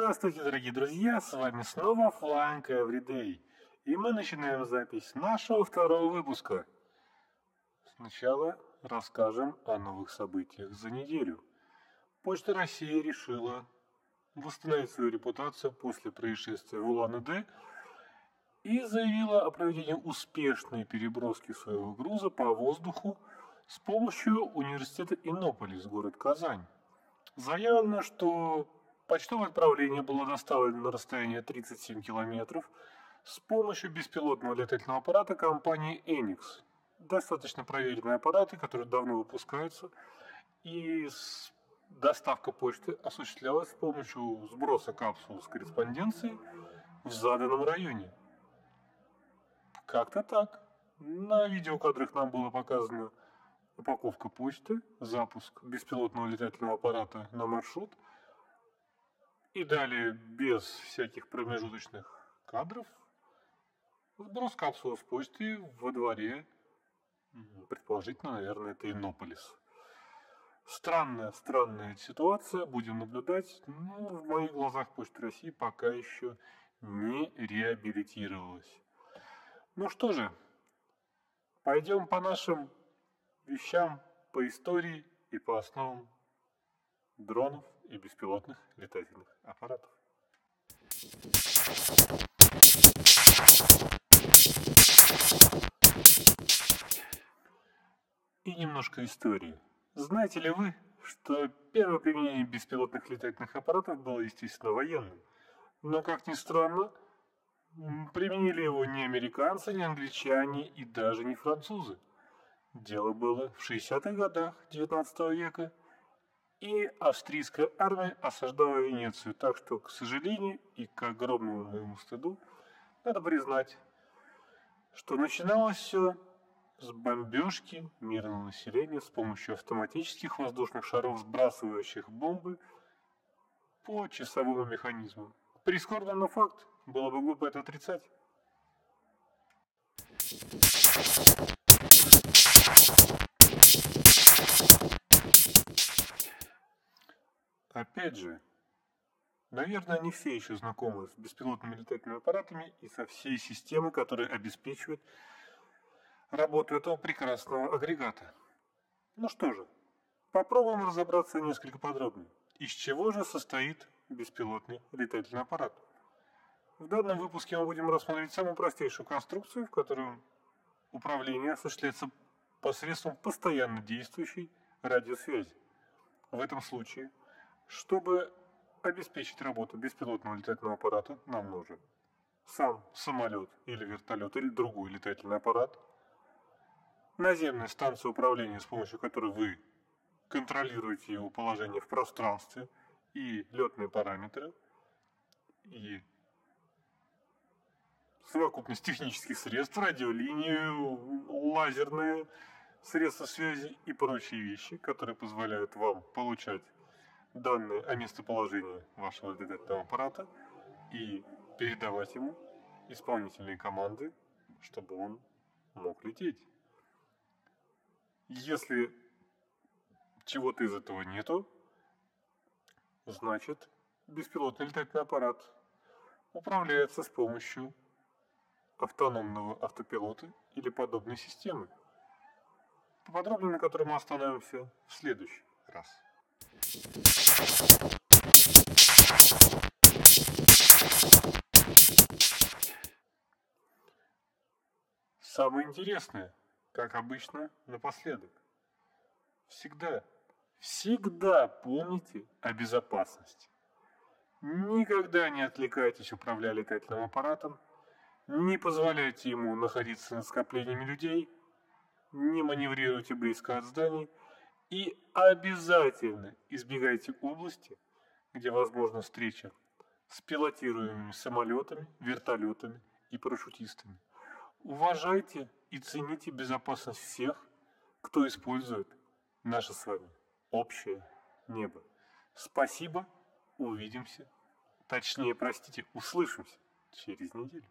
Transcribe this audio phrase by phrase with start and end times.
[0.00, 3.40] Здравствуйте, дорогие друзья, с вами снова Flying Everyday.
[3.84, 6.64] И мы начинаем запись нашего второго выпуска.
[7.96, 11.42] Сначала расскажем о новых событиях за неделю.
[12.22, 13.66] Почта России решила
[14.36, 17.44] восстановить свою репутацию после происшествия в Улан-Удэ
[18.62, 23.18] и заявила о проведении успешной переброски своего груза по воздуху
[23.66, 26.64] с помощью университета Иннополис, город Казань.
[27.34, 28.68] Заявлено, что
[29.08, 32.70] почтовое отправление было доставлено на расстояние 37 километров
[33.24, 36.38] с помощью беспилотного летательного аппарата компании Enix.
[36.98, 39.90] Достаточно проверенные аппараты, которые давно выпускаются,
[40.62, 41.08] и
[41.88, 46.38] доставка почты осуществлялась с помощью сброса капсул с корреспонденцией
[47.04, 48.12] в заданном районе.
[49.86, 50.62] Как-то так.
[50.98, 53.10] На видеокадрах нам было показано
[53.76, 57.90] упаковка почты, запуск беспилотного летательного аппарата на маршрут.
[59.58, 62.06] И далее, без всяких промежуточных
[62.44, 62.86] кадров,
[64.16, 66.46] сброс капсулы с почты во дворе,
[67.68, 69.56] предположительно, наверное, это Иннополис.
[70.64, 73.60] Странная, странная ситуация, будем наблюдать.
[73.66, 76.36] Но в моих глазах Почта России пока еще
[76.80, 78.80] не реабилитировалась.
[79.74, 80.30] Ну что же,
[81.64, 82.70] пойдем по нашим
[83.46, 84.00] вещам
[84.30, 86.08] по истории и по основам
[87.16, 89.90] дронов и беспилотных летательных аппаратов.
[98.44, 99.58] И немножко истории.
[99.94, 105.20] Знаете ли вы, что первое применение беспилотных летательных аппаратов было, естественно, военным?
[105.82, 106.90] Но, как ни странно,
[108.12, 111.98] применили его не американцы, не англичане и даже не французы.
[112.74, 115.72] Дело было в 60-х годах XIX века,
[116.60, 122.38] и австрийская армия осаждала Венецию, так что, к сожалению и к огромному моему стыду,
[123.04, 123.78] надо признать,
[124.92, 126.16] что начиналось все
[126.80, 132.58] с бомбежки мирного населения с помощью автоматических воздушных шаров, сбрасывающих бомбы
[133.84, 135.32] по часовому механизму.
[135.64, 138.02] Прискорбно, но факт, было бы глупо это отрицать.
[147.78, 148.40] Опять же,
[149.52, 155.00] наверное, не все еще знакомы с беспилотными летательными аппаратами и со всей системой, которая обеспечивает
[156.32, 158.34] работу этого прекрасного агрегата.
[159.14, 159.64] Ну что же,
[160.32, 162.28] попробуем разобраться несколько подробнее.
[162.58, 165.72] Из чего же состоит беспилотный летательный аппарат?
[166.80, 170.18] В данном выпуске мы будем рассмотреть самую простейшую конструкцию, в которой
[170.90, 172.10] управление осуществляется
[172.60, 174.50] посредством постоянно действующей
[174.82, 175.54] радиосвязи.
[176.32, 177.12] В этом случае–
[177.68, 178.32] чтобы
[178.82, 181.78] обеспечить работу беспилотного летательного аппарата, нам нужен
[182.44, 185.78] сам самолет или вертолет или другой летательный аппарат,
[187.18, 189.58] наземная станция управления, с помощью которой вы
[190.28, 192.68] контролируете его положение в пространстве
[193.12, 194.52] и летные параметры,
[195.64, 196.02] и
[198.32, 202.26] совокупность технических средств, радиолинию, лазерные
[202.82, 206.62] средства связи и прочие вещи, которые позволяют вам получать
[207.38, 210.26] данные о местоположении вашего летательного аппарата
[210.92, 211.24] и
[211.58, 212.36] передавать ему
[212.88, 214.12] исполнительные команды,
[214.60, 215.20] чтобы он
[215.74, 216.38] мог лететь.
[218.28, 218.92] Если
[220.24, 221.48] чего-то из этого нету,
[223.06, 223.68] значит
[224.06, 225.38] беспилотный летательный аппарат
[226.32, 227.72] управляется с помощью
[228.78, 231.68] автономного автопилота или подобной системы,
[233.04, 235.88] поподробнее на которой мы остановимся в следующий раз.
[245.20, 246.34] Самое интересное,
[246.72, 248.30] как обычно, напоследок.
[249.46, 250.04] Всегда,
[250.58, 253.48] всегда помните о безопасности.
[254.42, 257.58] Никогда не отвлекайтесь, управляя летательным аппаратом,
[258.26, 261.30] не позволяйте ему находиться над скоплениями людей,
[262.12, 264.10] не маневрируйте близко от зданий–
[264.70, 267.76] и обязательно избегайте области,
[268.34, 269.50] где возможна встреча
[270.08, 272.80] с пилотируемыми самолетами, вертолетами
[273.10, 273.98] и парашютистами.
[274.62, 277.36] Уважайте и цените безопасность всех,
[278.00, 278.88] кто использует
[279.42, 280.08] наше с вами
[280.50, 281.06] общее
[281.46, 281.82] небо.
[282.34, 283.06] Спасибо,
[283.56, 284.28] увидимся,
[284.86, 286.56] точнее, простите, услышимся
[286.92, 287.66] через неделю.